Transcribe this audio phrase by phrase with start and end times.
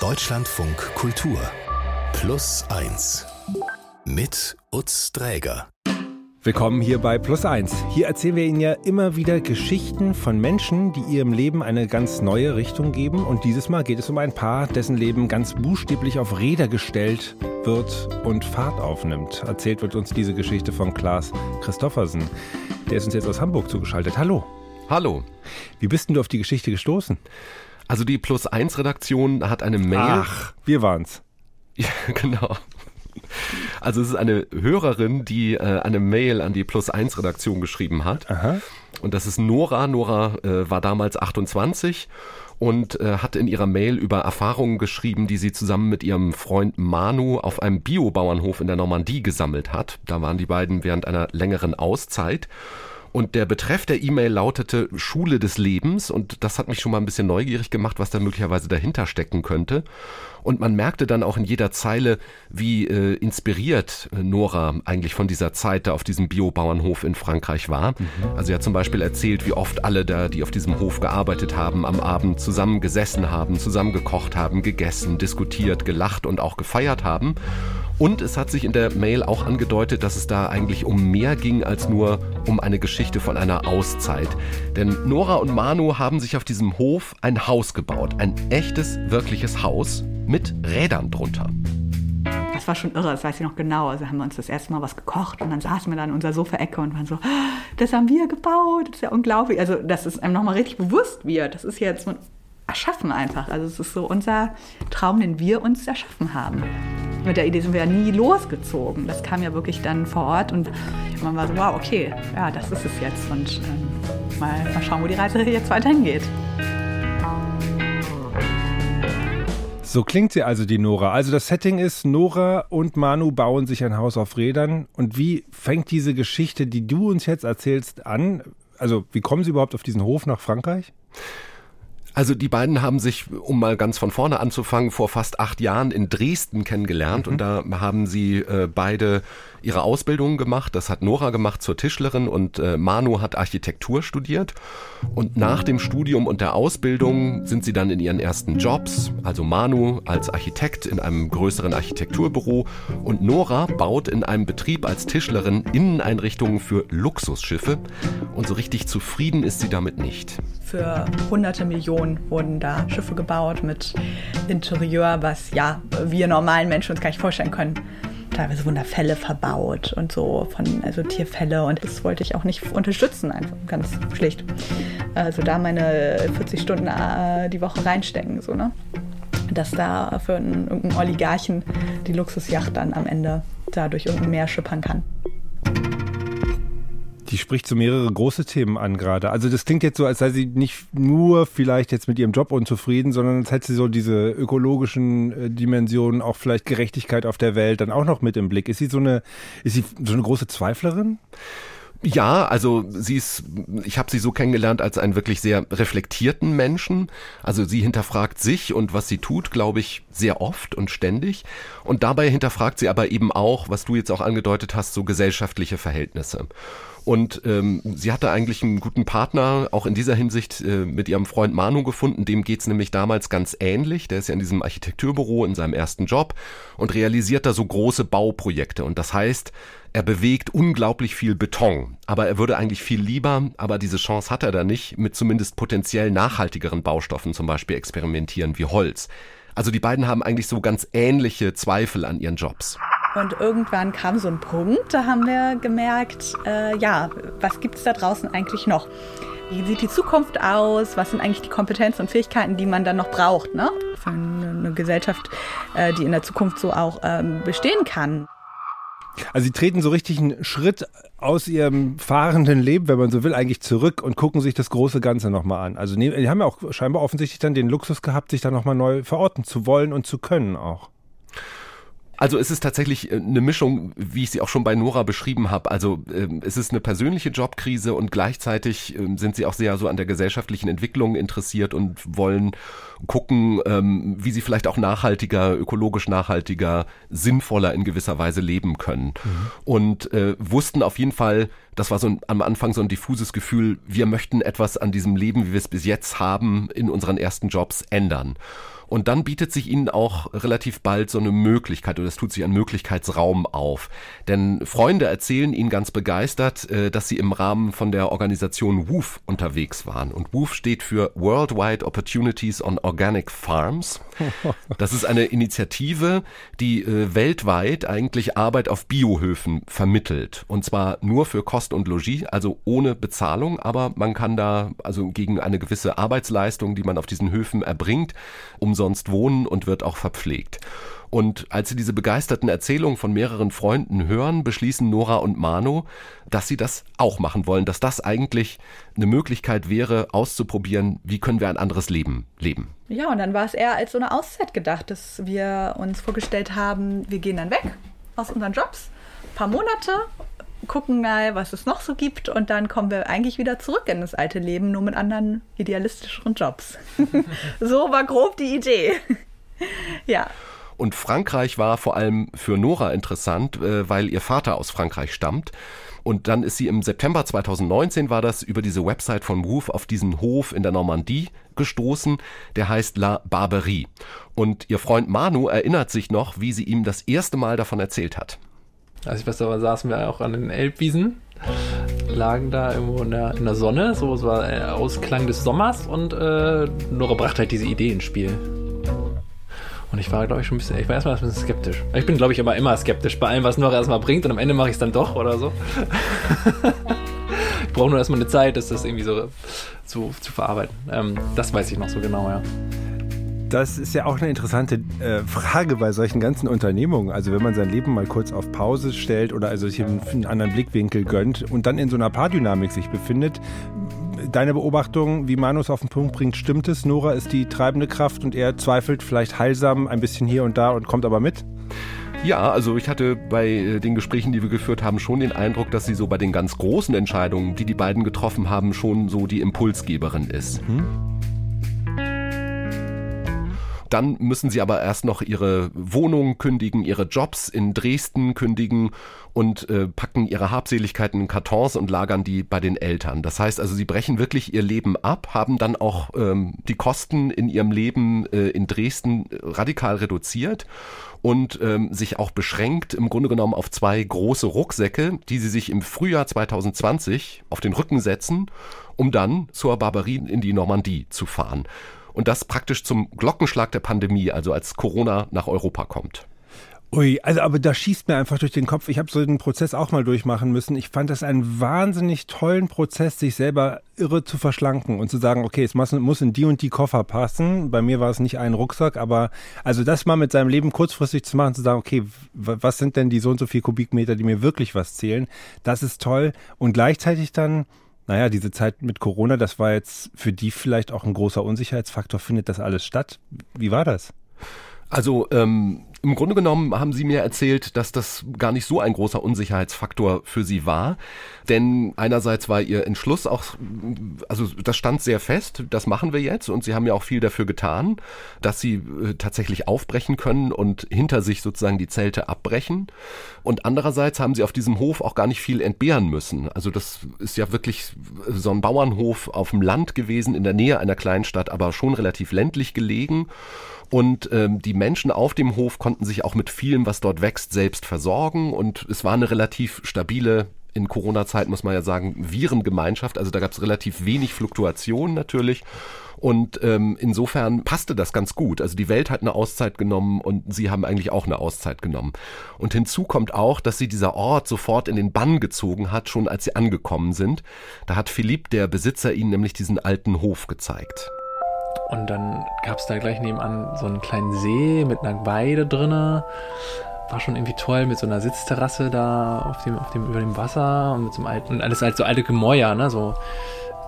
[0.00, 1.38] Deutschlandfunk Kultur
[2.14, 3.26] Plus 1
[4.06, 5.68] mit Utz Dräger.
[6.42, 7.74] Willkommen hier bei Plus 1.
[7.90, 12.22] Hier erzählen wir Ihnen ja immer wieder Geschichten von Menschen, die ihrem Leben eine ganz
[12.22, 13.26] neue Richtung geben.
[13.26, 17.36] Und dieses Mal geht es um ein Paar, dessen Leben ganz buchstäblich auf Räder gestellt
[17.64, 19.42] wird und Fahrt aufnimmt.
[19.46, 21.30] Erzählt wird uns diese Geschichte von Klaas
[21.60, 22.22] Christoffersen.
[22.88, 24.16] Der ist uns jetzt aus Hamburg zugeschaltet.
[24.16, 24.46] Hallo.
[24.88, 25.24] Hallo.
[25.78, 27.18] Wie bist denn du auf die Geschichte gestoßen?
[27.90, 29.98] Also die Plus 1 Redaktion hat eine Mail.
[29.98, 31.22] Ach, wir waren's.
[31.76, 32.56] Ja, genau.
[33.80, 38.04] Also es ist eine Hörerin, die äh, eine Mail an die Plus 1 Redaktion geschrieben
[38.04, 38.30] hat.
[38.30, 38.60] Aha.
[39.00, 39.88] Und das ist Nora.
[39.88, 42.08] Nora äh, war damals 28
[42.60, 46.78] und äh, hat in ihrer Mail über Erfahrungen geschrieben, die sie zusammen mit ihrem Freund
[46.78, 49.98] Manu auf einem Biobauernhof in der Normandie gesammelt hat.
[50.06, 52.46] Da waren die beiden während einer längeren Auszeit.
[53.12, 56.98] Und der Betreff der E-Mail lautete Schule des Lebens und das hat mich schon mal
[56.98, 59.82] ein bisschen neugierig gemacht, was da möglicherweise dahinter stecken könnte.
[60.42, 65.28] Und man merkte dann auch in jeder Zeile, wie äh, inspiriert äh, Nora eigentlich von
[65.28, 67.92] dieser Zeit da auf diesem Biobauernhof in Frankreich war.
[67.92, 68.06] Mhm.
[68.36, 71.56] Also sie hat zum Beispiel erzählt, wie oft alle da, die auf diesem Hof gearbeitet
[71.56, 77.04] haben, am Abend zusammen gesessen haben, zusammen gekocht haben, gegessen, diskutiert, gelacht und auch gefeiert
[77.04, 77.34] haben.
[78.00, 81.36] Und es hat sich in der Mail auch angedeutet, dass es da eigentlich um mehr
[81.36, 84.28] ging als nur um eine Geschichte von einer Auszeit.
[84.74, 88.14] Denn Nora und Manu haben sich auf diesem Hof ein Haus gebaut.
[88.16, 91.50] Ein echtes, wirkliches Haus mit Rädern drunter.
[92.54, 93.88] Das war schon irre, das weiß ich noch genau.
[93.88, 96.12] Also haben wir uns das erste Mal was gekocht und dann saßen wir da in
[96.12, 99.60] unserer Sofaecke und waren so, ah, das haben wir gebaut, das ist ja unglaublich.
[99.60, 101.54] Also das ist einem nochmal richtig bewusst wird.
[101.54, 102.08] Das ist jetzt
[102.70, 103.48] erschaffen einfach.
[103.48, 104.54] Also es ist so unser
[104.90, 106.62] Traum, den wir uns erschaffen haben.
[107.24, 109.08] Mit der Idee sind wir ja nie losgezogen.
[109.08, 110.70] Das kam ja wirklich dann vor Ort und
[111.20, 113.28] man war so, wow, okay, ja, das ist es jetzt.
[113.28, 116.22] Und ähm, mal, mal schauen, wo die Reise jetzt weiterhin geht.
[119.82, 121.10] So klingt sie also, die Nora.
[121.10, 124.86] Also das Setting ist, Nora und Manu bauen sich ein Haus auf Rädern.
[124.96, 128.44] Und wie fängt diese Geschichte, die du uns jetzt erzählst, an?
[128.78, 130.92] Also wie kommen sie überhaupt auf diesen Hof nach Frankreich?
[132.14, 135.90] Also die beiden haben sich, um mal ganz von vorne anzufangen, vor fast acht Jahren
[135.90, 137.32] in Dresden kennengelernt mhm.
[137.32, 139.22] und da haben sie äh, beide
[139.62, 140.74] ihre Ausbildung gemacht.
[140.74, 144.54] Das hat Nora gemacht zur Tischlerin und äh, Manu hat Architektur studiert.
[145.14, 149.12] Und nach dem Studium und der Ausbildung sind sie dann in ihren ersten Jobs.
[149.22, 152.66] Also Manu als Architekt in einem größeren Architekturbüro
[153.04, 157.78] und Nora baut in einem Betrieb als Tischlerin Inneneinrichtungen für Luxusschiffe.
[158.34, 160.38] Und so richtig zufrieden ist sie damit nicht.
[160.62, 163.94] Für hunderte Millionen wurden da Schiffe gebaut mit
[164.48, 167.74] Interieur, was ja wir normalen Menschen uns gar nicht vorstellen können.
[168.34, 172.72] Teilweise wurden Fälle verbaut und so von also Tierfälle und das wollte ich auch nicht
[172.72, 174.44] unterstützen, einfach ganz schlicht.
[175.14, 178.70] Also da meine 40 Stunden äh, die Woche reinstecken, so ne
[179.52, 181.64] dass da für einen, irgendeinen Oligarchen
[182.06, 183.42] die Luxusjacht dann am Ende
[183.72, 185.02] da durch irgendein Meer schippern kann.
[187.30, 189.30] Die spricht so mehrere große Themen an gerade.
[189.30, 192.52] Also das klingt jetzt so, als sei sie nicht nur vielleicht jetzt mit ihrem Job
[192.52, 197.54] unzufrieden, sondern als hätte sie so diese ökologischen äh, Dimensionen, auch vielleicht Gerechtigkeit auf der
[197.54, 198.68] Welt dann auch noch mit im Blick.
[198.68, 199.22] Ist sie so eine,
[199.64, 201.18] ist sie so eine große Zweiflerin?
[202.02, 203.42] Ja, also sie ist,
[203.84, 207.10] ich habe sie so kennengelernt als einen wirklich sehr reflektierten Menschen.
[207.42, 211.44] Also sie hinterfragt sich und was sie tut, glaube ich, sehr oft und ständig.
[211.84, 215.76] Und dabei hinterfragt sie aber eben auch, was du jetzt auch angedeutet hast, so gesellschaftliche
[215.76, 216.46] Verhältnisse.
[217.04, 221.26] Und ähm, sie hatte eigentlich einen guten Partner, auch in dieser Hinsicht äh, mit ihrem
[221.26, 222.24] Freund Manu gefunden.
[222.24, 224.08] Dem geht's nämlich damals ganz ähnlich.
[224.08, 226.34] Der ist ja in diesem Architekturbüro in seinem ersten Job
[226.76, 228.84] und realisiert da so große Bauprojekte.
[228.84, 229.52] Und das heißt,
[229.92, 234.44] er bewegt unglaublich viel Beton, aber er würde eigentlich viel lieber, aber diese Chance hat
[234.44, 239.08] er da nicht, mit zumindest potenziell nachhaltigeren Baustoffen zum Beispiel experimentieren wie Holz.
[239.56, 242.78] Also die beiden haben eigentlich so ganz ähnliche Zweifel an ihren Jobs.
[243.14, 247.10] Und irgendwann kam so ein Punkt, da haben wir gemerkt, äh, ja,
[247.40, 248.86] was gibt es da draußen eigentlich noch?
[249.50, 250.96] Wie sieht die Zukunft aus?
[250.96, 253.68] Was sind eigentlich die Kompetenzen und Fähigkeiten, die man dann noch braucht, ne?
[253.96, 255.28] Für eine Gesellschaft,
[255.74, 258.28] äh, die in der Zukunft so auch ähm, bestehen kann.
[259.32, 260.86] Also sie treten so richtig einen Schritt
[261.18, 265.00] aus ihrem fahrenden Leben, wenn man so will, eigentlich zurück und gucken sich das große
[265.00, 265.76] Ganze nochmal an.
[265.76, 269.02] Also die haben ja auch scheinbar offensichtlich dann den Luxus gehabt, sich da nochmal neu
[269.02, 270.90] verorten zu wollen und zu können auch.
[272.20, 275.50] Also es ist tatsächlich äh, eine Mischung, wie ich sie auch schon bei Nora beschrieben
[275.50, 275.70] habe.
[275.70, 279.88] Also ähm, es ist eine persönliche Jobkrise und gleichzeitig ähm, sind sie auch sehr so
[279.88, 282.52] an der gesellschaftlichen Entwicklung interessiert und wollen
[283.06, 289.14] gucken, ähm, wie sie vielleicht auch nachhaltiger, ökologisch nachhaltiger, sinnvoller in gewisser Weise leben können.
[289.24, 289.50] Mhm.
[289.64, 293.32] Und äh, wussten auf jeden Fall, das war so ein, am Anfang so ein diffuses
[293.32, 297.16] Gefühl, wir möchten etwas an diesem Leben, wie wir es bis jetzt haben, in unseren
[297.16, 298.34] ersten Jobs ändern.
[298.90, 302.42] Und dann bietet sich ihnen auch relativ bald so eine Möglichkeit oder es tut sich
[302.44, 303.88] ein Möglichkeitsraum auf.
[304.28, 309.20] Denn Freunde erzählen ihnen ganz begeistert, äh, dass sie im Rahmen von der Organisation WOOF
[309.26, 310.10] unterwegs waren.
[310.10, 314.00] Und WOOF steht für Worldwide Opportunities on Organic Farms.
[314.78, 316.22] Das ist eine Initiative,
[316.58, 320.44] die äh, weltweit eigentlich Arbeit auf Biohöfen vermittelt.
[320.48, 325.10] Und zwar nur für Kost und Logis, also ohne Bezahlung, aber man kann da also
[325.10, 328.14] gegen eine gewisse Arbeitsleistung, die man auf diesen Höfen erbringt,
[328.80, 330.58] umsonst wohnen und wird auch verpflegt.
[331.10, 335.84] Und als sie diese begeisterten Erzählungen von mehreren Freunden hören, beschließen Nora und Mano,
[336.30, 338.58] dass sie das auch machen wollen, dass das eigentlich
[338.96, 342.68] eine Möglichkeit wäre, auszuprobieren, wie können wir ein anderes Leben leben.
[342.88, 346.54] Ja, und dann war es eher als so eine Auszeit gedacht, dass wir uns vorgestellt
[346.54, 347.74] haben, wir gehen dann weg
[348.16, 348.88] aus unseren Jobs,
[349.24, 349.92] ein paar Monate,
[350.66, 354.00] gucken mal, was es noch so gibt und dann kommen wir eigentlich wieder zurück in
[354.00, 356.78] das alte Leben, nur mit anderen idealistischeren Jobs.
[357.60, 358.92] so war grob die Idee.
[360.06, 360.28] ja.
[360.76, 365.52] Und Frankreich war vor allem für Nora interessant, äh, weil ihr Vater aus Frankreich stammt.
[366.02, 369.84] Und dann ist sie im September 2019 war das über diese Website von Woof auf
[369.84, 372.16] diesen Hof in der Normandie gestoßen,
[372.56, 373.86] der heißt La Barberie.
[374.34, 378.16] Und ihr Freund Manu erinnert sich noch, wie sie ihm das erste Mal davon erzählt
[378.16, 378.38] hat.
[379.04, 381.16] Also ich weiß, da saßen wir auch an den Elbwiesen,
[382.08, 385.86] lagen da irgendwo in der, in der Sonne, so es war äh, Ausklang des Sommers
[385.86, 388.30] und äh, Nora brachte halt diese Idee ins Spiel.
[389.92, 391.82] Und ich war, glaube ich, schon ein bisschen, ich war erstmal ein bisschen skeptisch.
[391.94, 394.38] Ich bin, glaube ich, aber immer skeptisch bei allem, was Nora erstmal bringt und am
[394.38, 395.50] Ende mache ich es dann doch oder so.
[397.66, 399.28] ich brauche nur erstmal eine Zeit, das irgendwie so
[399.86, 400.76] zu, zu verarbeiten.
[400.92, 402.42] Ähm, das weiß ich noch so genau, ja.
[403.50, 407.10] Das ist ja auch eine interessante äh, Frage bei solchen ganzen Unternehmungen.
[407.10, 410.24] Also wenn man sein Leben mal kurz auf Pause stellt oder also sich einen, einen
[410.24, 413.40] anderen Blickwinkel gönnt und dann in so einer Paardynamik sich befindet,
[414.30, 416.86] deine Beobachtung, wie Manus auf den Punkt bringt, stimmt es?
[416.86, 420.70] Nora ist die treibende Kraft und er zweifelt vielleicht heilsam ein bisschen hier und da
[420.70, 421.44] und kommt aber mit?
[422.22, 425.72] Ja, also ich hatte bei äh, den Gesprächen, die wir geführt haben, schon den Eindruck,
[425.72, 429.26] dass sie so bei den ganz großen Entscheidungen, die die beiden getroffen haben, schon so
[429.26, 430.60] die Impulsgeberin ist.
[430.68, 430.84] Hm?
[433.90, 438.90] Dann müssen sie aber erst noch ihre Wohnung kündigen, ihre Jobs in Dresden kündigen
[439.32, 443.22] und äh, packen ihre Habseligkeiten in Kartons und lagern die bei den Eltern.
[443.22, 447.30] Das heißt also, sie brechen wirklich ihr Leben ab, haben dann auch ähm, die Kosten
[447.30, 450.66] in ihrem Leben äh, in Dresden radikal reduziert
[451.22, 455.70] und ähm, sich auch beschränkt im Grunde genommen auf zwei große Rucksäcke, die sie sich
[455.70, 458.50] im Frühjahr 2020 auf den Rücken setzen,
[458.96, 461.64] um dann zur Barbarie in die Normandie zu fahren.
[462.12, 466.26] Und das praktisch zum Glockenschlag der Pandemie, also als Corona nach Europa kommt.
[466.92, 468.88] Ui, also aber da schießt mir einfach durch den Kopf.
[468.88, 470.74] Ich habe so den Prozess auch mal durchmachen müssen.
[470.74, 475.44] Ich fand das einen wahnsinnig tollen Prozess, sich selber irre zu verschlanken und zu sagen,
[475.44, 477.70] okay, es muss, in die und die Koffer passen.
[477.70, 479.30] Bei mir war es nicht ein Rucksack, aber
[479.62, 482.02] also das mal mit seinem Leben kurzfristig zu machen, zu sagen, okay,
[482.34, 485.28] was sind denn die so und so viel Kubikmeter, die mir wirklich was zählen,
[485.62, 486.32] das ist toll.
[486.58, 487.66] Und gleichzeitig dann
[488.06, 492.18] naja, diese Zeit mit Corona, das war jetzt für die vielleicht auch ein großer Unsicherheitsfaktor.
[492.20, 493.18] Findet das alles statt?
[493.56, 494.12] Wie war das?
[494.88, 498.94] Also ähm, im Grunde genommen haben Sie mir erzählt, dass das gar nicht so ein
[498.94, 500.96] großer Unsicherheitsfaktor für Sie war.
[501.48, 503.44] Denn einerseits war Ihr Entschluss auch,
[504.28, 507.20] also das stand sehr fest, das machen wir jetzt und Sie haben ja auch viel
[507.20, 507.96] dafür getan,
[508.40, 512.86] dass Sie äh, tatsächlich aufbrechen können und hinter sich sozusagen die Zelte abbrechen.
[513.42, 516.48] Und andererseits haben Sie auf diesem Hof auch gar nicht viel entbehren müssen.
[516.50, 517.92] Also das ist ja wirklich
[518.26, 521.92] so ein Bauernhof auf dem Land gewesen, in der Nähe einer kleinen Stadt, aber schon
[521.92, 523.26] relativ ländlich gelegen.
[523.90, 527.52] Und ähm, die Menschen auf dem Hof konnten sich auch mit vielem, was dort wächst,
[527.52, 528.52] selbst versorgen.
[528.52, 533.18] Und es war eine relativ stabile in Corona-Zeit muss man ja sagen, Virengemeinschaft.
[533.18, 535.62] Also da gab es relativ wenig Fluktuation natürlich.
[536.16, 538.60] Und ähm, insofern passte das ganz gut.
[538.60, 542.12] Also die Welt hat eine Auszeit genommen und sie haben eigentlich auch eine Auszeit genommen.
[542.58, 546.28] Und hinzu kommt auch, dass sie dieser Ort sofort in den Bann gezogen hat, schon
[546.28, 547.42] als sie angekommen sind.
[547.86, 551.10] Da hat Philipp, der Besitzer, ihnen nämlich diesen alten Hof gezeigt.
[551.88, 556.24] Und dann gab es da gleich nebenan so einen kleinen See mit einer Weide drinne.
[557.10, 560.36] War schon irgendwie toll mit so einer Sitzterrasse da auf dem, auf dem, über dem
[560.36, 563.14] Wasser und mit so einem alten, und alles halt so alte Gemäuer, ne, so.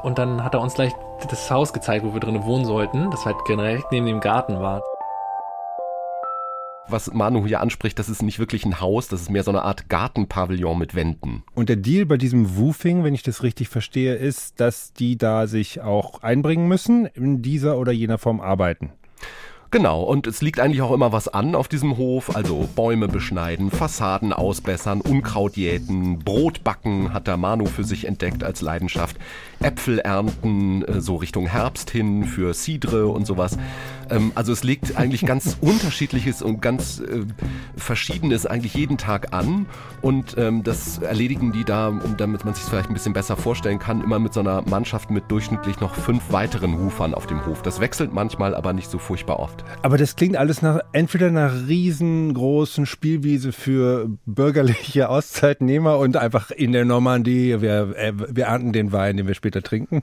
[0.03, 0.93] Und dann hat er uns gleich
[1.31, 4.83] das Haus gezeigt, wo wir drinnen wohnen sollten, das halt direkt neben dem Garten war
[6.89, 9.63] was Manu hier anspricht, das ist nicht wirklich ein Haus, das ist mehr so eine
[9.63, 11.43] Art Gartenpavillon mit Wänden.
[11.55, 15.47] Und der Deal bei diesem Woofing, wenn ich das richtig verstehe, ist, dass die da
[15.47, 18.93] sich auch einbringen müssen, in dieser oder jener Form arbeiten.
[19.73, 23.71] Genau, und es liegt eigentlich auch immer was an auf diesem Hof, also Bäume beschneiden,
[23.71, 29.17] Fassaden ausbessern, Unkraut jäten, Brot backen hat der Manu für sich entdeckt als Leidenschaft,
[29.61, 33.57] Äpfel ernten, äh, so Richtung Herbst hin für Cidre und sowas.
[34.13, 37.23] Ähm, also es legt eigentlich ganz unterschiedliches und ganz äh,
[37.77, 39.67] verschiedenes eigentlich jeden Tag an
[40.03, 43.79] und ähm, das erledigen die da, um damit man sich vielleicht ein bisschen besser vorstellen
[43.79, 47.63] kann, immer mit so einer Mannschaft mit durchschnittlich noch fünf weiteren Hufern auf dem Hof.
[47.63, 49.65] Das wechselt manchmal, aber nicht so furchtbar oft.
[49.83, 56.73] Aber das klingt alles nach entweder nach riesengroßen Spielwiese für bürgerliche Auszeitnehmer und einfach in
[56.73, 60.03] der Normandie, wir, äh, wir ernten den Wein, den wir später trinken.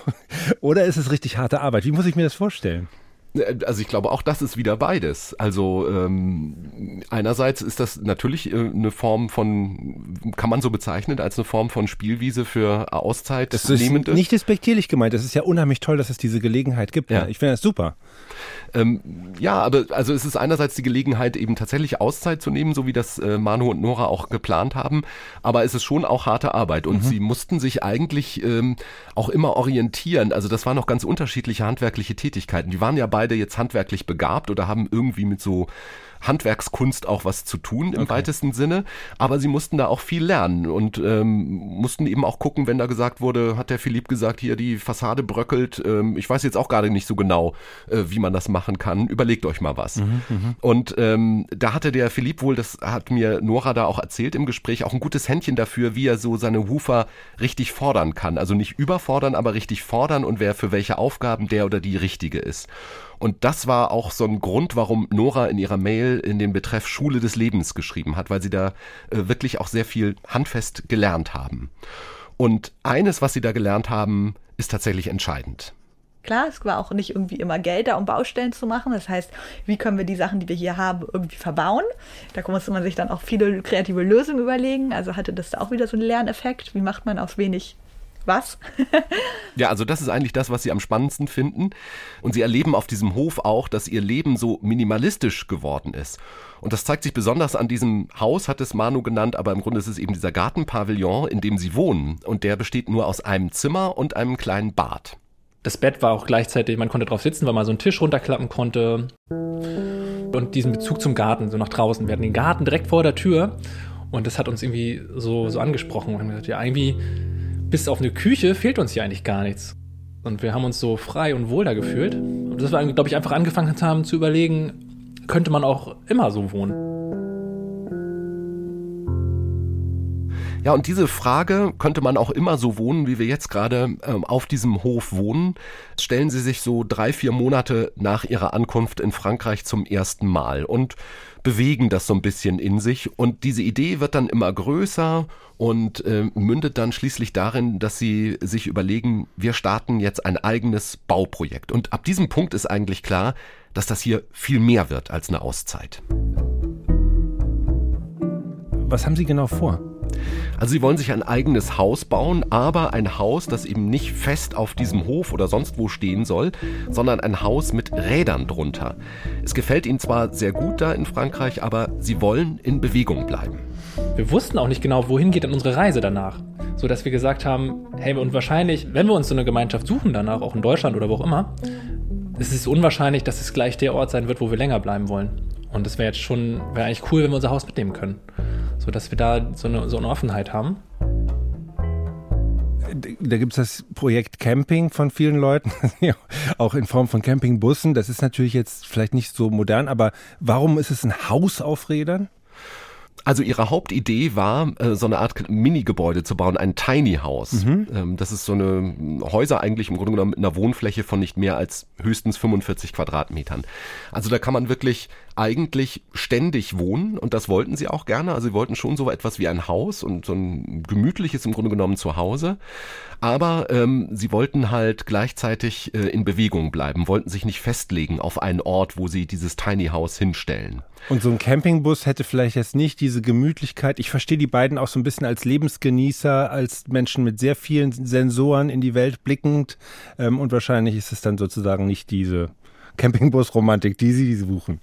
[0.60, 1.84] Oder ist es richtig harte Arbeit?
[1.84, 2.88] Wie muss ich mir das vorstellen?
[3.34, 5.34] Äh, also ich glaube, auch das ist wieder beides.
[5.34, 11.38] Also ähm, einerseits ist das natürlich äh, eine Form von, kann man so bezeichnen, als
[11.38, 13.52] eine Form von Spielwiese für Auszeit.
[13.52, 15.14] Das ist nicht despektierlich gemeint.
[15.14, 17.10] Das ist ja unheimlich toll, dass es diese Gelegenheit gibt.
[17.10, 17.26] Ja.
[17.28, 17.96] Ich finde das super.
[18.72, 19.00] Ähm,
[19.38, 22.92] ja, aber also es ist einerseits die Gelegenheit, eben tatsächlich Auszeit zu nehmen, so wie
[22.92, 25.02] das äh, Manu und Nora auch geplant haben.
[25.42, 27.08] Aber es ist schon auch harte Arbeit und mhm.
[27.08, 28.76] sie mussten sich eigentlich ähm,
[29.14, 30.32] auch immer orientieren.
[30.32, 32.70] Also das waren noch ganz unterschiedliche handwerkliche Tätigkeiten.
[32.70, 35.66] Die waren ja beide jetzt handwerklich begabt oder haben irgendwie mit so
[36.26, 38.10] Handwerkskunst auch was zu tun im okay.
[38.10, 38.84] weitesten Sinne,
[39.18, 42.86] aber sie mussten da auch viel lernen und ähm, mussten eben auch gucken, wenn da
[42.86, 46.68] gesagt wurde, hat der Philipp gesagt, hier die Fassade bröckelt, ähm, ich weiß jetzt auch
[46.68, 47.54] gerade nicht so genau,
[47.88, 49.96] äh, wie man das machen kann, überlegt euch mal was.
[49.96, 53.98] Mhm, mhm, und ähm, da hatte der Philipp wohl, das hat mir Nora da auch
[53.98, 57.06] erzählt im Gespräch, auch ein gutes Händchen dafür, wie er so seine Hufer
[57.40, 58.38] richtig fordern kann.
[58.38, 62.38] Also nicht überfordern, aber richtig fordern und wer für welche Aufgaben der oder die richtige
[62.38, 62.68] ist.
[63.24, 66.86] Und das war auch so ein Grund, warum Nora in ihrer Mail in den Betreff
[66.86, 68.74] Schule des Lebens geschrieben hat, weil sie da
[69.08, 71.70] äh, wirklich auch sehr viel handfest gelernt haben.
[72.36, 75.72] Und eines, was sie da gelernt haben, ist tatsächlich entscheidend.
[76.22, 78.92] Klar, es war auch nicht irgendwie immer Geld da, um Baustellen zu machen.
[78.92, 79.30] Das heißt,
[79.64, 81.84] wie können wir die Sachen, die wir hier haben, irgendwie verbauen?
[82.34, 84.92] Da musste man sich dann auch viele kreative Lösungen überlegen.
[84.92, 86.74] Also hatte das da auch wieder so einen Lerneffekt.
[86.74, 87.76] Wie macht man aus wenig
[88.26, 88.58] was?
[89.56, 91.70] ja, also das ist eigentlich das, was sie am spannendsten finden.
[92.22, 96.18] Und sie erleben auf diesem Hof auch, dass ihr Leben so minimalistisch geworden ist.
[96.60, 99.78] Und das zeigt sich besonders an diesem Haus, hat es Manu genannt, aber im Grunde
[99.78, 102.20] ist es eben dieser Gartenpavillon, in dem sie wohnen.
[102.24, 105.18] Und der besteht nur aus einem Zimmer und einem kleinen Bad.
[105.62, 108.50] Das Bett war auch gleichzeitig, man konnte drauf sitzen, weil man so einen Tisch runterklappen
[108.50, 109.08] konnte.
[109.30, 112.06] Und diesen Bezug zum Garten, so nach draußen.
[112.06, 113.56] Wir hatten den Garten direkt vor der Tür.
[114.10, 116.12] Und das hat uns irgendwie so, so angesprochen.
[116.12, 116.96] Wir haben gesagt, ja, irgendwie
[117.74, 119.74] bis auf eine Küche fehlt uns hier eigentlich gar nichts.
[120.22, 122.14] Und wir haben uns so frei und wohl da gefühlt.
[122.14, 126.52] Und das war, glaube ich, einfach angefangen haben zu überlegen, könnte man auch immer so
[126.52, 126.70] wohnen.
[130.62, 134.22] Ja, und diese Frage, könnte man auch immer so wohnen, wie wir jetzt gerade ähm,
[134.24, 135.56] auf diesem Hof wohnen,
[136.00, 140.64] stellen Sie sich so drei, vier Monate nach Ihrer Ankunft in Frankreich zum ersten Mal.
[140.64, 140.94] Und
[141.44, 146.04] bewegen das so ein bisschen in sich und diese Idee wird dann immer größer und
[146.04, 151.70] äh, mündet dann schließlich darin, dass sie sich überlegen, wir starten jetzt ein eigenes Bauprojekt.
[151.70, 153.34] Und ab diesem Punkt ist eigentlich klar,
[153.74, 156.02] dass das hier viel mehr wird als eine Auszeit.
[158.86, 159.93] Was haben Sie genau vor?
[160.58, 164.56] Also sie wollen sich ein eigenes Haus bauen, aber ein Haus, das eben nicht fest
[164.56, 166.52] auf diesem Hof oder sonst wo stehen soll,
[166.90, 168.96] sondern ein Haus mit Rädern drunter.
[169.44, 173.58] Es gefällt ihnen zwar sehr gut da in Frankreich, aber sie wollen in Bewegung bleiben.
[174.16, 176.38] Wir wussten auch nicht genau, wohin geht dann unsere Reise danach.
[176.76, 180.12] So dass wir gesagt haben, hey, und wahrscheinlich, wenn wir uns so eine Gemeinschaft suchen
[180.12, 181.54] danach, auch in Deutschland oder wo auch immer,
[182.38, 185.40] ist es unwahrscheinlich, dass es gleich der Ort sein wird, wo wir länger bleiben wollen.
[185.74, 188.20] Und es wäre jetzt schon, wäre eigentlich cool, wenn wir unser Haus mitnehmen können
[188.84, 190.76] so dass wir da so eine, so eine Offenheit haben.
[193.20, 195.72] Da gibt es das Projekt Camping von vielen Leuten,
[196.58, 197.94] auch in Form von Campingbussen.
[197.94, 201.88] Das ist natürlich jetzt vielleicht nicht so modern, aber warum ist es ein Haus auf
[201.88, 202.28] Rädern?
[203.24, 207.64] Also ihre Hauptidee war, äh, so eine Art Mini-Gebäude zu bauen, ein Tiny House.
[207.64, 207.86] Mhm.
[207.94, 211.36] Ähm, das ist so eine Häuser eigentlich im Grunde genommen mit einer Wohnfläche von nicht
[211.36, 213.62] mehr als höchstens 45 Quadratmetern.
[214.12, 218.34] Also da kann man wirklich eigentlich ständig wohnen und das wollten sie auch gerne.
[218.34, 221.70] Also sie wollten schon so etwas wie ein Haus und so ein gemütliches im Grunde
[221.70, 222.58] genommen Zuhause.
[223.20, 228.42] Aber ähm, sie wollten halt gleichzeitig äh, in Bewegung bleiben, wollten sich nicht festlegen auf
[228.42, 230.82] einen Ort, wo sie dieses Tiny House hinstellen.
[231.10, 233.98] Und so ein Campingbus hätte vielleicht jetzt nicht diese Gemütlichkeit.
[233.98, 237.92] Ich verstehe die beiden auch so ein bisschen als Lebensgenießer, als Menschen mit sehr vielen
[237.92, 239.76] Sensoren in die Welt blickend.
[240.18, 242.50] Ähm, und wahrscheinlich ist es dann sozusagen nicht diese
[242.96, 244.80] Campingbus-Romantik, die sie suchen.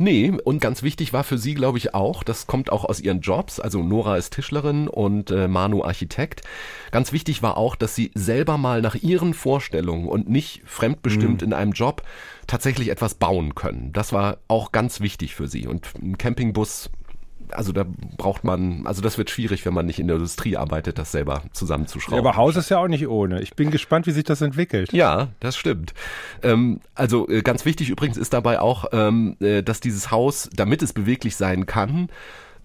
[0.00, 3.20] Nee, und ganz wichtig war für sie, glaube ich, auch, das kommt auch aus ihren
[3.20, 6.42] Jobs, also Nora ist Tischlerin und äh, Manu Architekt.
[6.92, 11.48] Ganz wichtig war auch, dass sie selber mal nach ihren Vorstellungen und nicht fremdbestimmt mhm.
[11.48, 12.02] in einem Job
[12.46, 13.92] tatsächlich etwas bauen können.
[13.92, 15.66] Das war auch ganz wichtig für sie.
[15.66, 16.90] Und ein Campingbus
[17.54, 17.84] also da
[18.16, 21.42] braucht man, also das wird schwierig, wenn man nicht in der Industrie arbeitet, das selber
[21.52, 22.22] zusammenzuschrauben.
[22.22, 23.40] Ja, aber Haus ist ja auch nicht ohne.
[23.40, 24.92] Ich bin gespannt, wie sich das entwickelt.
[24.92, 25.94] Ja, das stimmt.
[26.42, 30.82] Ähm, also äh, ganz wichtig übrigens ist dabei auch, ähm, äh, dass dieses Haus, damit
[30.82, 32.08] es beweglich sein kann,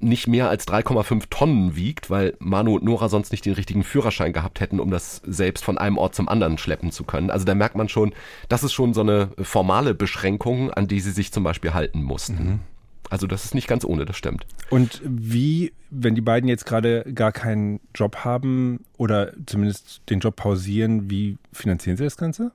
[0.04, 4.34] nicht mehr als 3,5 Tonnen wiegt, weil Manu und Nora sonst nicht den richtigen Führerschein
[4.34, 7.30] gehabt hätten, um das selbst von einem Ort zum anderen schleppen zu können.
[7.30, 8.14] Also da merkt man schon,
[8.50, 12.34] das ist schon so eine formale Beschränkung, an die sie sich zum Beispiel halten mussten.
[12.44, 12.60] Mhm.
[13.14, 14.48] Also das ist nicht ganz ohne, das stimmt.
[14.72, 20.36] Und wie, wenn die beiden jetzt gerade gar keinen Job haben oder zumindest den Job
[20.36, 22.54] pausieren, wie finanzieren sie das Ganze?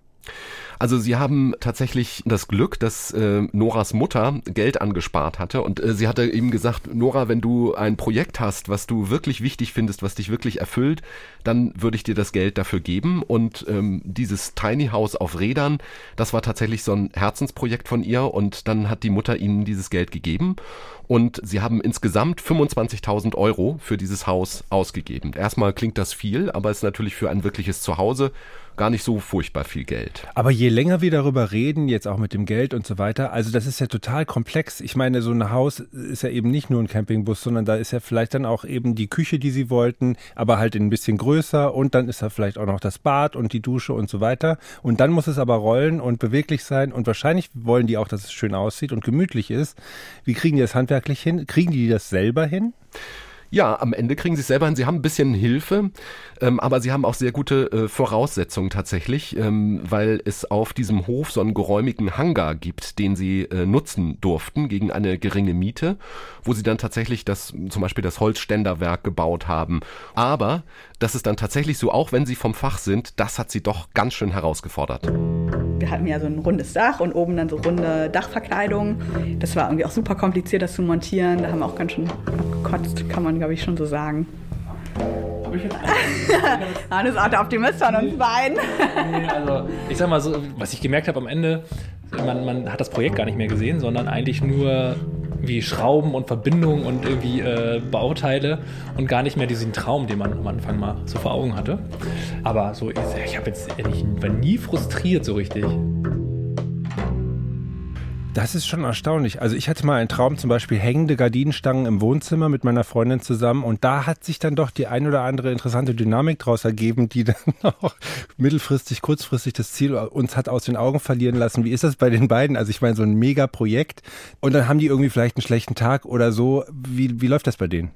[0.78, 5.62] Also sie haben tatsächlich das Glück, dass äh, Noras Mutter Geld angespart hatte.
[5.62, 9.42] Und äh, sie hatte ihm gesagt, Nora, wenn du ein Projekt hast, was du wirklich
[9.42, 11.02] wichtig findest, was dich wirklich erfüllt,
[11.42, 13.22] dann würde ich dir das Geld dafür geben.
[13.22, 15.78] Und ähm, dieses Tiny House auf Rädern,
[16.14, 18.32] das war tatsächlich so ein Herzensprojekt von ihr.
[18.32, 20.54] Und dann hat die Mutter ihnen dieses Geld gegeben.
[21.08, 25.32] Und sie haben insgesamt 25.000 Euro für dieses Haus ausgegeben.
[25.32, 28.30] Erstmal klingt das viel, aber ist natürlich für ein wirkliches Zuhause
[28.78, 30.26] gar nicht so furchtbar viel Geld.
[30.34, 33.50] Aber je länger wir darüber reden, jetzt auch mit dem Geld und so weiter, also
[33.50, 34.80] das ist ja total komplex.
[34.80, 37.90] Ich meine, so ein Haus ist ja eben nicht nur ein Campingbus, sondern da ist
[37.90, 41.74] ja vielleicht dann auch eben die Küche, die sie wollten, aber halt ein bisschen größer
[41.74, 44.58] und dann ist da vielleicht auch noch das Bad und die Dusche und so weiter.
[44.82, 48.24] Und dann muss es aber rollen und beweglich sein und wahrscheinlich wollen die auch, dass
[48.24, 49.76] es schön aussieht und gemütlich ist.
[50.24, 51.46] Wie kriegen die das handwerklich hin?
[51.46, 52.72] Kriegen die das selber hin?
[53.50, 54.76] Ja, am Ende kriegen sie es selber hin.
[54.76, 55.90] Sie haben ein bisschen Hilfe,
[56.40, 61.06] ähm, aber sie haben auch sehr gute äh, Voraussetzungen tatsächlich, ähm, weil es auf diesem
[61.06, 65.96] Hof so einen geräumigen Hangar gibt, den sie äh, nutzen durften gegen eine geringe Miete,
[66.42, 69.80] wo sie dann tatsächlich das, zum Beispiel das Holzständerwerk gebaut haben.
[70.14, 70.64] Aber
[70.98, 73.88] das ist dann tatsächlich so, auch wenn sie vom Fach sind, das hat sie doch
[73.94, 75.10] ganz schön herausgefordert.
[75.78, 79.00] Wir hatten ja so ein rundes Dach und oben dann so runde Dachverkleidung.
[79.38, 81.42] Das war irgendwie auch super kompliziert, das zu montieren.
[81.42, 82.08] Da haben wir auch ganz schön
[82.62, 84.26] gekotzt, kann man glaube ich, schon so sagen.
[85.44, 85.76] Habe ich jetzt
[86.90, 88.58] Hannes der Optimist von uns beiden.
[89.28, 91.64] also, ich sag mal so, was ich gemerkt habe am Ende,
[92.24, 94.96] man, man hat das Projekt gar nicht mehr gesehen, sondern eigentlich nur
[95.40, 98.58] wie Schrauben und Verbindungen und irgendwie äh, Bauteile
[98.96, 101.78] und gar nicht mehr diesen Traum, den man am Anfang mal so vor Augen hatte.
[102.44, 105.64] Aber so, ich, ich habe jetzt ich war nie frustriert so richtig.
[108.34, 109.42] Das ist schon erstaunlich.
[109.42, 113.20] Also ich hatte mal einen Traum, zum Beispiel hängende Gardinenstangen im Wohnzimmer mit meiner Freundin
[113.20, 117.08] zusammen und da hat sich dann doch die ein oder andere interessante Dynamik daraus ergeben,
[117.08, 117.94] die dann auch
[118.36, 121.64] mittelfristig, kurzfristig das Ziel uns hat aus den Augen verlieren lassen.
[121.64, 122.56] Wie ist das bei den beiden?
[122.56, 124.02] Also ich meine, so ein Mega-Projekt
[124.40, 126.64] und dann haben die irgendwie vielleicht einen schlechten Tag oder so.
[126.70, 127.90] Wie, wie läuft das bei denen?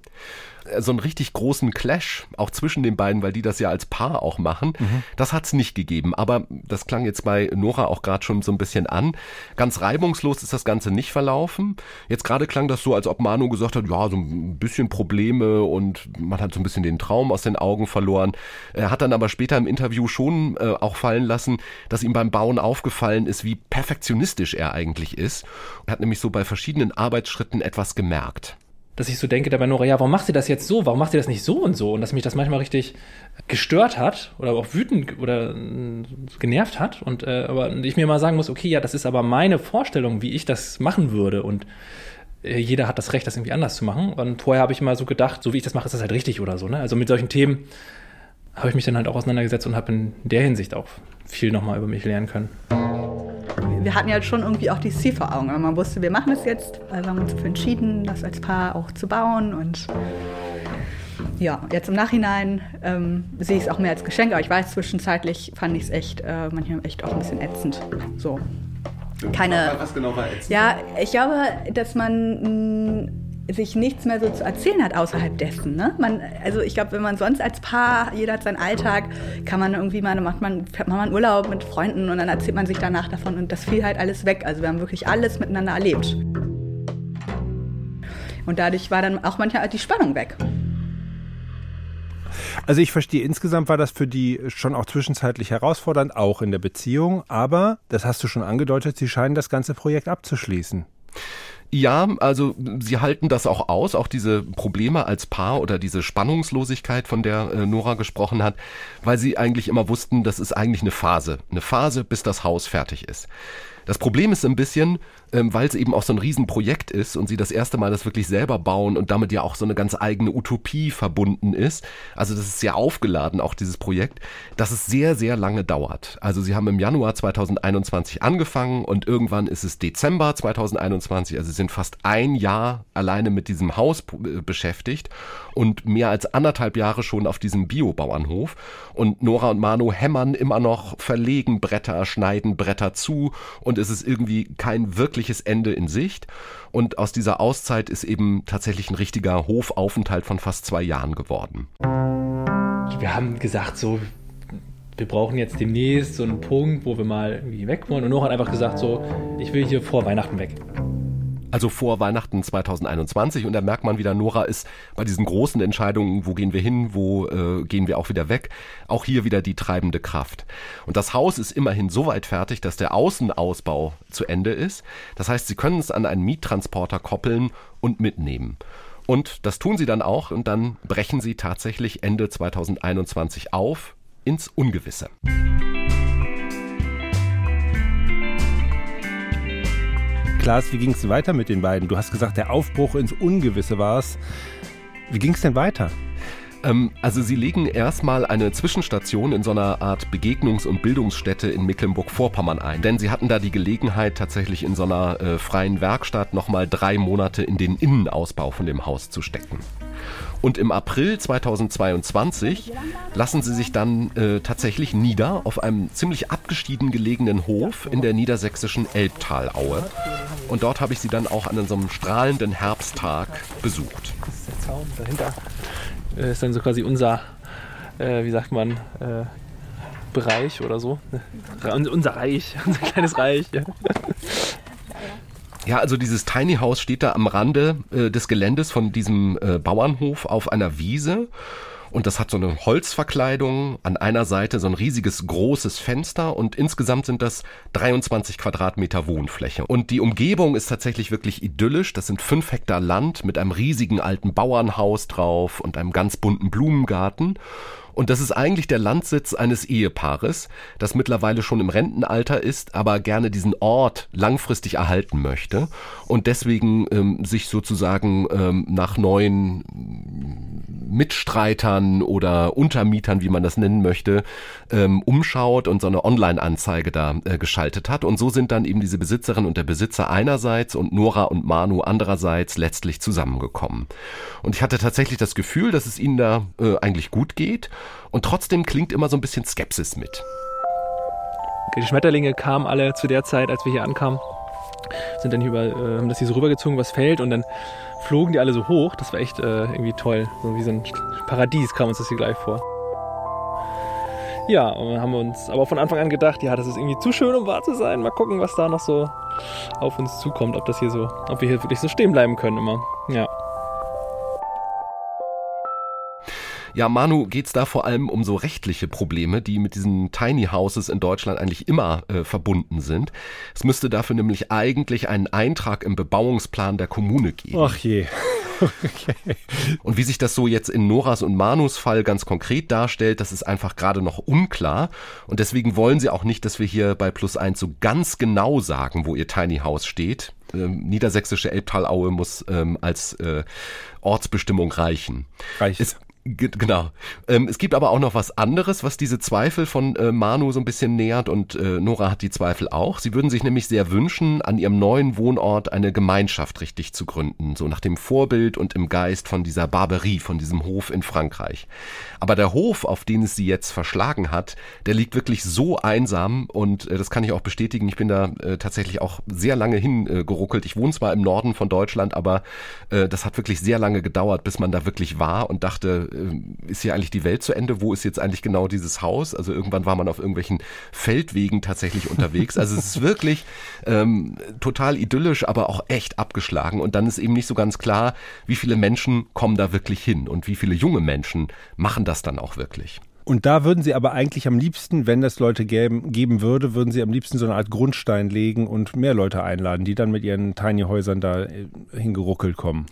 [0.79, 4.23] So einen richtig großen Clash, auch zwischen den beiden, weil die das ja als Paar
[4.23, 4.75] auch machen.
[4.79, 5.03] Mhm.
[5.17, 6.15] Das hat es nicht gegeben.
[6.15, 9.17] Aber das klang jetzt bei Nora auch gerade schon so ein bisschen an.
[9.57, 11.77] Ganz reibungslos ist das Ganze nicht verlaufen.
[12.09, 15.63] Jetzt gerade klang das so, als ob Manu gesagt hat, ja, so ein bisschen Probleme
[15.63, 18.33] und man hat so ein bisschen den Traum aus den Augen verloren.
[18.73, 22.31] Er hat dann aber später im Interview schon äh, auch fallen lassen, dass ihm beim
[22.31, 25.45] Bauen aufgefallen ist, wie perfektionistisch er eigentlich ist.
[25.87, 28.57] Er hat nämlich so bei verschiedenen Arbeitsschritten etwas gemerkt
[28.97, 30.85] dass ich so denke dabei Nora, ja, warum macht sie das jetzt so?
[30.85, 31.93] Warum macht sie das nicht so und so?
[31.93, 32.95] Und dass mich das manchmal richtig
[33.49, 36.03] gestört hat oder auch wütend oder äh,
[36.39, 37.01] genervt hat.
[37.01, 40.21] Und äh, aber ich mir mal sagen muss, okay, ja, das ist aber meine Vorstellung,
[40.21, 41.43] wie ich das machen würde.
[41.43, 41.67] Und
[42.43, 44.13] äh, jeder hat das Recht, das irgendwie anders zu machen.
[44.13, 46.13] Und vorher habe ich immer so gedacht, so wie ich das mache, ist das halt
[46.13, 46.69] richtig oder so.
[46.69, 46.79] Ne?
[46.79, 47.65] Also mit solchen Themen
[48.55, 50.87] habe ich mich dann halt auch auseinandergesetzt und habe in der Hinsicht auch
[51.25, 52.51] viel nochmal über mich lernen können
[53.83, 55.47] wir hatten ja schon irgendwie auch die Ziel vor Augen.
[55.47, 56.81] Man wusste, wir machen es jetzt.
[56.91, 59.55] Also haben uns dafür entschieden, das als Paar auch zu bauen.
[59.55, 59.87] Und
[61.39, 64.33] ja, jetzt im Nachhinein ähm, sehe ich es auch mehr als Geschenk.
[64.33, 67.81] Aber ich weiß, zwischenzeitlich fand ich es echt, äh, manchmal echt auch ein bisschen ätzend.
[68.17, 68.39] So.
[69.33, 69.73] Keine.
[69.79, 70.49] Was genau war ätzend?
[70.49, 71.35] Ja, ich glaube,
[71.73, 73.13] dass man mh,
[73.51, 75.77] sich nichts mehr so zu erzählen hat außerhalb dessen.
[75.77, 75.95] Ne?
[75.99, 79.05] Man, also ich glaube, wenn man sonst als Paar, jeder hat seinen Alltag,
[79.45, 82.55] kann man irgendwie mal, macht man, fährt man mal Urlaub mit Freunden und dann erzählt
[82.55, 84.45] man sich danach davon und das fiel halt alles weg.
[84.47, 86.17] Also wir haben wirklich alles miteinander erlebt.
[88.47, 90.37] Und dadurch war dann auch manchmal die Spannung weg.
[92.67, 96.59] Also ich verstehe, insgesamt war das für die schon auch zwischenzeitlich herausfordernd, auch in der
[96.59, 100.87] Beziehung, aber, das hast du schon angedeutet, sie scheinen das ganze Projekt abzuschließen.
[101.75, 107.09] Ja, also sie halten das auch aus, auch diese Probleme als Paar oder diese Spannungslosigkeit,
[107.09, 108.57] von der äh, Nora gesprochen hat,
[109.03, 112.67] weil sie eigentlich immer wussten, das ist eigentlich eine Phase, eine Phase, bis das Haus
[112.67, 113.27] fertig ist.
[113.87, 114.99] Das Problem ist ein bisschen,
[115.33, 118.05] ähm, weil es eben auch so ein Riesenprojekt ist und sie das erste Mal das
[118.05, 121.85] wirklich selber bauen und damit ja auch so eine ganz eigene Utopie verbunden ist.
[122.15, 124.21] Also das ist sehr aufgeladen, auch dieses Projekt,
[124.57, 126.19] dass es sehr, sehr lange dauert.
[126.21, 131.39] Also sie haben im Januar 2021 angefangen und irgendwann ist es Dezember 2021.
[131.39, 135.09] Also sie sind fast ein Jahr alleine mit diesem Haus äh, beschäftigt
[135.55, 138.57] und mehr als anderthalb Jahre schon auf diesem Biobauernhof.
[138.95, 144.07] Und Nora und Manu hämmern immer noch, verlegen Bretter, schneiden Bretter zu und es ist
[144.07, 146.27] irgendwie kein wirkliches Ende in Sicht.
[146.71, 151.69] Und aus dieser Auszeit ist eben tatsächlich ein richtiger Hofaufenthalt von fast zwei Jahren geworden.
[152.99, 153.99] Wir haben gesagt, so,
[154.97, 158.05] wir brauchen jetzt demnächst so einen Punkt, wo wir mal irgendwie weg wollen.
[158.05, 159.05] Und Nora hat einfach gesagt, so,
[159.39, 160.51] ich will hier vor Weihnachten weg
[161.53, 163.47] also vor Weihnachten 2021.
[163.47, 166.95] Und da merkt man wieder, Nora ist bei diesen großen Entscheidungen, wo gehen wir hin,
[166.95, 168.49] wo äh, gehen wir auch wieder weg,
[168.89, 170.45] auch hier wieder die treibende Kraft.
[170.87, 174.83] Und das Haus ist immerhin so weit fertig, dass der Außenausbau zu Ende ist.
[175.15, 178.57] Das heißt, Sie können es an einen Miettransporter koppeln und mitnehmen.
[179.07, 184.49] Und das tun sie dann auch und dann brechen sie tatsächlich Ende 2021 auf ins
[184.49, 185.11] Ungewisse.
[190.43, 191.87] Klaas, wie ging es weiter mit den beiden?
[191.87, 194.19] Du hast gesagt, der Aufbruch ins Ungewisse war es.
[195.13, 195.89] Wie ging es denn weiter?
[196.65, 201.65] Ähm, also sie legen erstmal eine Zwischenstation in so einer Art Begegnungs- und Bildungsstätte in
[201.65, 202.83] Mecklenburg-Vorpommern ein.
[202.83, 206.99] Denn sie hatten da die Gelegenheit, tatsächlich in so einer äh, freien Werkstatt nochmal drei
[206.99, 209.61] Monate in den Innenausbau von dem Haus zu stecken.
[210.43, 212.73] Und im April 2022
[213.15, 218.13] lassen sie sich dann äh, tatsächlich nieder auf einem ziemlich abgeschieden gelegenen Hof in der
[218.13, 219.89] niedersächsischen Elbtalaue.
[220.49, 223.29] Und dort habe ich sie dann auch an so einem strahlenden Herbsttag
[223.63, 224.13] besucht.
[224.27, 225.33] Das ist der Zaun dahinter.
[226.17, 227.21] Das äh, ist dann so quasi unser,
[227.99, 229.25] äh, wie sagt man, äh,
[230.13, 230.99] Bereich oder so.
[231.73, 233.47] Unser Reich, unser kleines Reich.
[233.53, 233.63] Ja.
[235.67, 239.59] Ja, also dieses Tiny House steht da am Rande äh, des Geländes von diesem äh,
[239.59, 241.29] Bauernhof auf einer Wiese.
[241.93, 246.57] Und das hat so eine Holzverkleidung, an einer Seite so ein riesiges großes Fenster und
[246.57, 247.43] insgesamt sind das
[247.75, 249.67] 23 Quadratmeter Wohnfläche.
[249.67, 251.93] Und die Umgebung ist tatsächlich wirklich idyllisch.
[251.93, 256.51] Das sind fünf Hektar Land mit einem riesigen alten Bauernhaus drauf und einem ganz bunten
[256.51, 257.39] Blumengarten.
[257.95, 263.01] Und das ist eigentlich der Landsitz eines Ehepaares, das mittlerweile schon im Rentenalter ist, aber
[263.01, 265.69] gerne diesen Ort langfristig erhalten möchte
[266.07, 269.65] und deswegen ähm, sich sozusagen ähm, nach neuen
[270.93, 274.25] Mitstreitern oder Untermietern, wie man das nennen möchte,
[274.71, 278.05] ähm, umschaut und so eine Online-Anzeige da äh, geschaltet hat.
[278.05, 281.81] Und so sind dann eben diese Besitzerin und der Besitzer einerseits und Nora und Manu
[281.81, 283.87] andererseits letztlich zusammengekommen.
[284.43, 287.71] Und ich hatte tatsächlich das Gefühl, dass es ihnen da äh, eigentlich gut geht.
[288.11, 290.23] Und trotzdem klingt immer so ein bisschen Skepsis mit.
[291.77, 294.19] Die Schmetterlinge kamen alle zu der Zeit, als wir hier ankamen,
[295.21, 297.45] sind dann hier über, äh, haben das hier so rübergezogen was Feld und dann
[298.03, 298.95] flogen die alle so hoch.
[298.97, 300.27] Das war echt äh, irgendwie toll.
[300.43, 300.83] So wie so ein
[301.27, 302.61] Paradies kam uns das hier gleich vor.
[304.49, 306.99] Ja, und dann haben wir uns aber von Anfang an gedacht, ja, das ist irgendwie
[306.99, 308.01] zu schön, um wahr zu sein.
[308.01, 309.09] Mal gucken, was da noch so
[309.81, 312.59] auf uns zukommt, ob das hier so, ob wir hier wirklich so stehen bleiben können
[312.59, 312.79] immer.
[313.09, 313.27] Ja.
[316.75, 320.89] Ja, Manu, geht's da vor allem um so rechtliche Probleme, die mit diesen Tiny Houses
[320.89, 323.13] in Deutschland eigentlich immer äh, verbunden sind.
[323.55, 327.59] Es müsste dafür nämlich eigentlich einen Eintrag im Bebauungsplan der Kommune geben.
[327.59, 328.07] Ach je.
[328.63, 329.15] Okay.
[329.83, 333.33] Und wie sich das so jetzt in Noras und Manus Fall ganz konkret darstellt, das
[333.33, 334.91] ist einfach gerade noch unklar.
[335.27, 338.61] Und deswegen wollen sie auch nicht, dass wir hier bei Plus eins so ganz genau
[338.61, 340.33] sagen, wo ihr Tiny House steht.
[340.55, 343.43] Ähm, niedersächsische Elbtalaue muss ähm, als äh,
[344.01, 345.27] Ortsbestimmung reichen.
[345.59, 345.81] Reicht.
[345.81, 346.91] Es, Genau.
[347.27, 350.61] Ähm, es gibt aber auch noch was anderes, was diese Zweifel von äh, Manu so
[350.61, 353.01] ein bisschen nähert und äh, Nora hat die Zweifel auch.
[353.01, 357.57] Sie würden sich nämlich sehr wünschen, an ihrem neuen Wohnort eine Gemeinschaft richtig zu gründen,
[357.57, 361.67] so nach dem Vorbild und im Geist von dieser Barberie, von diesem Hof in Frankreich.
[362.21, 364.55] Aber der Hof, auf den es sie jetzt verschlagen hat,
[364.87, 367.89] der liegt wirklich so einsam und äh, das kann ich auch bestätigen.
[367.89, 370.67] Ich bin da äh, tatsächlich auch sehr lange hingeruckelt.
[370.67, 372.45] ich wohne zwar im Norden von Deutschland, aber
[372.91, 376.12] äh, das hat wirklich sehr lange gedauert, bis man da wirklich war und dachte, äh,
[376.67, 377.81] ist hier eigentlich die Welt zu Ende?
[377.81, 379.35] Wo ist jetzt eigentlich genau dieses Haus?
[379.35, 380.59] Also irgendwann war man auf irgendwelchen
[380.93, 382.59] Feldwegen tatsächlich unterwegs.
[382.59, 383.45] Also es ist wirklich
[383.87, 386.81] ähm, total idyllisch, aber auch echt abgeschlagen.
[386.81, 388.15] Und dann ist eben nicht so ganz klar,
[388.47, 392.39] wie viele Menschen kommen da wirklich hin und wie viele junge Menschen machen das dann
[392.39, 393.01] auch wirklich.
[393.25, 396.91] Und da würden Sie aber eigentlich am liebsten, wenn das Leute geben, geben würde, würden
[396.91, 400.25] Sie am liebsten so eine Art Grundstein legen und mehr Leute einladen, die dann mit
[400.25, 402.87] ihren Tiny Häusern da äh, hingeruckelt kommen.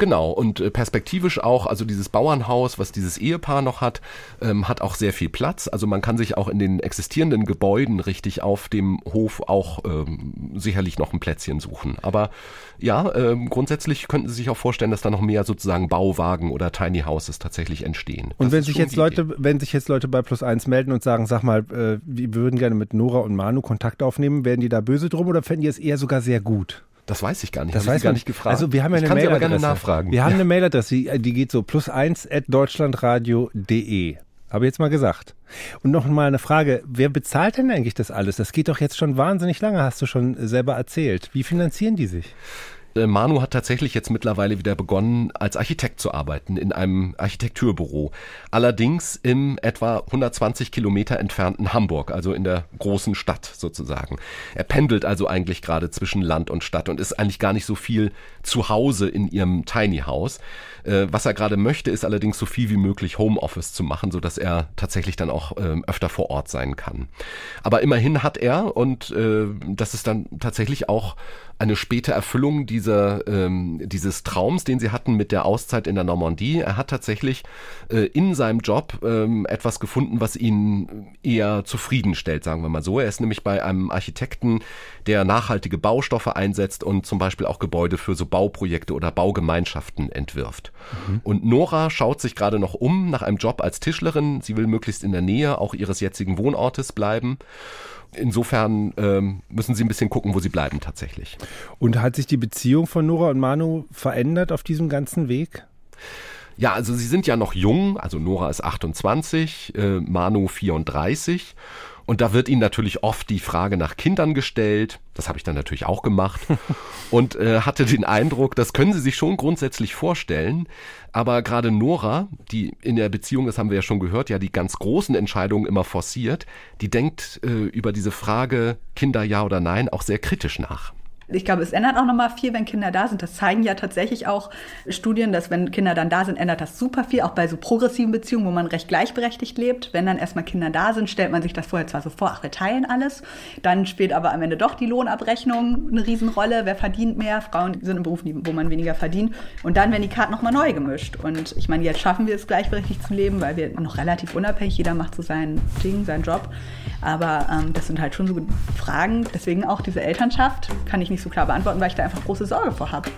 [0.00, 4.00] Genau, und äh, perspektivisch auch, also dieses Bauernhaus, was dieses Ehepaar noch hat,
[4.40, 5.68] ähm, hat auch sehr viel Platz.
[5.68, 10.52] Also man kann sich auch in den existierenden Gebäuden richtig auf dem Hof auch ähm,
[10.56, 11.98] sicherlich noch ein Plätzchen suchen.
[12.00, 12.30] Aber
[12.78, 16.72] ja, ähm, grundsätzlich könnten Sie sich auch vorstellen, dass da noch mehr sozusagen Bauwagen oder
[16.72, 18.32] Tiny Houses tatsächlich entstehen.
[18.38, 19.34] Und Das wenn sich jetzt Leute, Idee.
[19.36, 22.58] wenn sich jetzt Leute bei Plus eins melden und sagen, sag mal, äh, wir würden
[22.58, 25.68] gerne mit Nora und Manu Kontakt aufnehmen, werden die da böse drum oder fänden die
[25.68, 26.84] es eher sogar sehr gut?
[27.10, 27.74] Das weiß ich gar nicht.
[27.74, 28.54] Das ich weiß Sie gar nicht gefragt.
[28.54, 29.60] Also wir haben ja ich eine kann Sie aber Mailadresse.
[29.60, 30.12] gerne nachfragen.
[30.12, 34.16] Wir haben eine Mailadresse, die, die geht so plus eins at deutschlandradio.de.
[34.50, 35.34] Habe ich jetzt mal gesagt.
[35.82, 38.36] Und noch mal eine Frage, wer bezahlt denn eigentlich das alles?
[38.36, 41.30] Das geht doch jetzt schon wahnsinnig lange, hast du schon selber erzählt.
[41.32, 42.34] Wie finanzieren die sich?
[42.94, 48.10] Äh, Manu hat tatsächlich jetzt mittlerweile wieder begonnen, als Architekt zu arbeiten in einem Architekturbüro.
[48.50, 54.16] Allerdings im etwa 120 Kilometer entfernten Hamburg, also in der großen Stadt sozusagen.
[54.54, 57.74] Er pendelt also eigentlich gerade zwischen Land und Stadt und ist eigentlich gar nicht so
[57.74, 60.40] viel zu Hause in ihrem Tiny House.
[60.84, 64.38] Äh, Was er gerade möchte, ist allerdings so viel wie möglich Homeoffice zu machen, sodass
[64.38, 67.08] er tatsächlich dann auch ähm, öfter vor Ort sein kann.
[67.62, 71.16] Aber immerhin hat er, und äh, das ist dann tatsächlich auch
[71.60, 76.04] eine späte Erfüllung dieser, ähm, dieses Traums, den sie hatten mit der Auszeit in der
[76.04, 76.60] Normandie.
[76.60, 77.42] Er hat tatsächlich
[77.90, 82.98] äh, in seinem Job ähm, etwas gefunden, was ihn eher zufriedenstellt, sagen wir mal so.
[82.98, 84.60] Er ist nämlich bei einem Architekten,
[85.06, 90.72] der nachhaltige Baustoffe einsetzt und zum Beispiel auch Gebäude für so Bauprojekte oder Baugemeinschaften entwirft.
[91.24, 94.40] Und Nora schaut sich gerade noch um nach einem Job als Tischlerin.
[94.40, 97.38] Sie will möglichst in der Nähe auch ihres jetzigen Wohnortes bleiben.
[98.14, 101.38] Insofern ähm, müssen sie ein bisschen gucken, wo sie bleiben tatsächlich.
[101.78, 105.64] Und hat sich die Beziehung von Nora und Manu verändert auf diesem ganzen Weg?
[106.56, 111.54] Ja, also sie sind ja noch jung, also Nora ist 28, äh, Manu 34.
[112.10, 114.98] Und da wird ihnen natürlich oft die Frage nach Kindern gestellt.
[115.14, 116.40] Das habe ich dann natürlich auch gemacht.
[117.12, 120.66] und äh, hatte den Eindruck, das können sie sich schon grundsätzlich vorstellen.
[121.12, 124.50] Aber gerade Nora, die in der Beziehung, das haben wir ja schon gehört, ja die
[124.50, 126.46] ganz großen Entscheidungen immer forciert,
[126.80, 130.92] die denkt äh, über diese Frage Kinder ja oder nein auch sehr kritisch nach.
[131.32, 133.22] Ich glaube, es ändert auch nochmal viel, wenn Kinder da sind.
[133.22, 134.50] Das zeigen ja tatsächlich auch
[134.88, 138.12] Studien, dass wenn Kinder dann da sind, ändert das super viel, auch bei so progressiven
[138.12, 139.90] Beziehungen, wo man recht gleichberechtigt lebt.
[139.92, 142.42] Wenn dann erstmal Kinder da sind, stellt man sich das vorher zwar so vor, ach,
[142.42, 143.22] wir teilen alles.
[143.62, 146.62] Dann spielt aber am Ende doch die Lohnabrechnung eine Riesenrolle.
[146.64, 147.40] Wer verdient mehr?
[147.40, 149.34] Frauen sind im Beruf, wo man weniger verdient.
[149.62, 151.16] Und dann werden die Karten nochmal neu gemischt.
[151.16, 154.76] Und ich meine, jetzt schaffen wir es gleichberechtigt zu leben, weil wir noch relativ unabhängig,
[154.76, 156.48] jeder macht so sein Ding, seinen Job.
[157.02, 158.36] Aber ähm, das sind halt schon so
[158.76, 159.26] Fragen.
[159.32, 162.46] Deswegen auch diese Elternschaft kann ich nicht so klar beantworten, weil ich da einfach große
[162.46, 163.10] Sorge vor habe.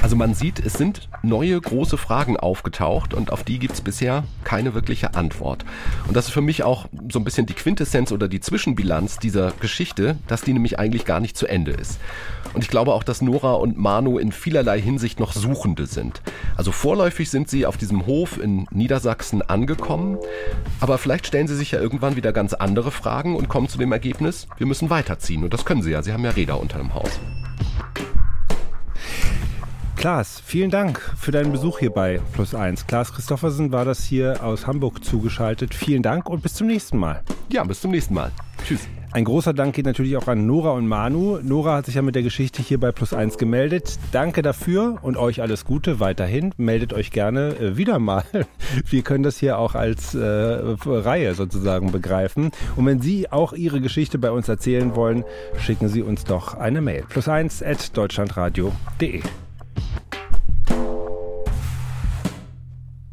[0.00, 4.24] Also man sieht, es sind neue große Fragen aufgetaucht und auf die gibt es bisher
[4.44, 5.64] keine wirkliche Antwort.
[6.06, 9.52] Und das ist für mich auch so ein bisschen die Quintessenz oder die Zwischenbilanz dieser
[9.60, 11.98] Geschichte, dass die nämlich eigentlich gar nicht zu Ende ist.
[12.54, 16.22] Und ich glaube auch, dass Nora und Manu in vielerlei Hinsicht noch Suchende sind.
[16.56, 20.16] Also vorläufig sind sie auf diesem Hof in Niedersachsen angekommen,
[20.80, 23.92] aber vielleicht stellen sie sich ja irgendwann wieder ganz andere Fragen und kommen zu dem
[23.92, 25.44] Ergebnis, wir müssen weiterziehen.
[25.44, 27.20] Und das können sie ja, sie haben ja Räder unter dem Haus.
[29.98, 32.86] Klaas, vielen Dank für deinen Besuch hier bei Plus 1.
[32.86, 35.74] Klaas Christoffersen war das hier aus Hamburg zugeschaltet.
[35.74, 37.24] Vielen Dank und bis zum nächsten Mal.
[37.52, 38.30] Ja, bis zum nächsten Mal.
[38.64, 38.86] Tschüss.
[39.10, 41.40] Ein großer Dank geht natürlich auch an Nora und Manu.
[41.42, 43.98] Nora hat sich ja mit der Geschichte hier bei Plus 1 gemeldet.
[44.12, 46.54] Danke dafür und euch alles Gute weiterhin.
[46.58, 48.22] Meldet euch gerne äh, wieder mal.
[48.88, 52.52] Wir können das hier auch als äh, Reihe sozusagen begreifen.
[52.76, 55.24] Und wenn Sie auch Ihre Geschichte bei uns erzählen wollen,
[55.58, 57.04] schicken Sie uns doch eine Mail.
[57.08, 59.22] Plus 1 at deutschlandradio.de.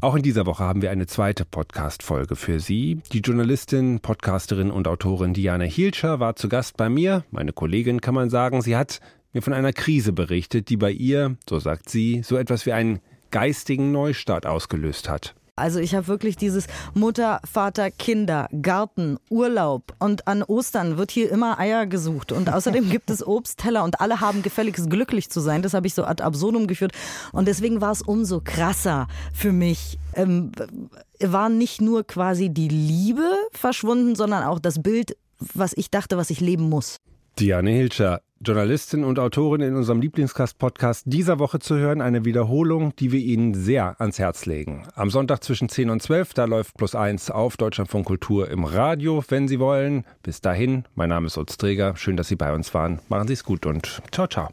[0.02, 3.00] Auch in dieser Woche haben wir eine zweite Podcast-Folge für Sie.
[3.12, 7.24] Die Journalistin, Podcasterin und Autorin Diana Hielscher war zu Gast bei mir.
[7.30, 9.00] Meine Kollegin kann man sagen, sie hat
[9.32, 13.00] mir von einer Krise berichtet, die bei ihr, so sagt sie, so etwas wie einen
[13.30, 15.34] geistigen Neustart ausgelöst hat.
[15.58, 21.30] Also ich habe wirklich dieses Mutter, Vater, Kinder, Garten, Urlaub und an Ostern wird hier
[21.30, 25.62] immer Eier gesucht und außerdem gibt es Obstteller und alle haben gefälligst glücklich zu sein.
[25.62, 26.92] Das habe ich so ad absurdum geführt
[27.32, 29.98] und deswegen war es umso krasser für mich.
[30.12, 30.52] Ähm,
[31.20, 35.16] war nicht nur quasi die Liebe verschwunden, sondern auch das Bild,
[35.54, 36.98] was ich dachte, was ich leben muss.
[37.38, 42.00] Diane Hilscher, Journalistin und Autorin in unserem Lieblingscast-Podcast dieser Woche zu hören.
[42.00, 44.86] Eine Wiederholung, die wir Ihnen sehr ans Herz legen.
[44.94, 49.24] Am Sonntag zwischen 10 und 12, da läuft Plus 1 auf Deutschlandfunk Kultur im Radio,
[49.28, 50.04] wenn Sie wollen.
[50.22, 51.96] Bis dahin, mein Name ist Utz Träger.
[51.96, 53.00] Schön, dass Sie bei uns waren.
[53.08, 54.48] Machen Sie es gut und ciao, ciao.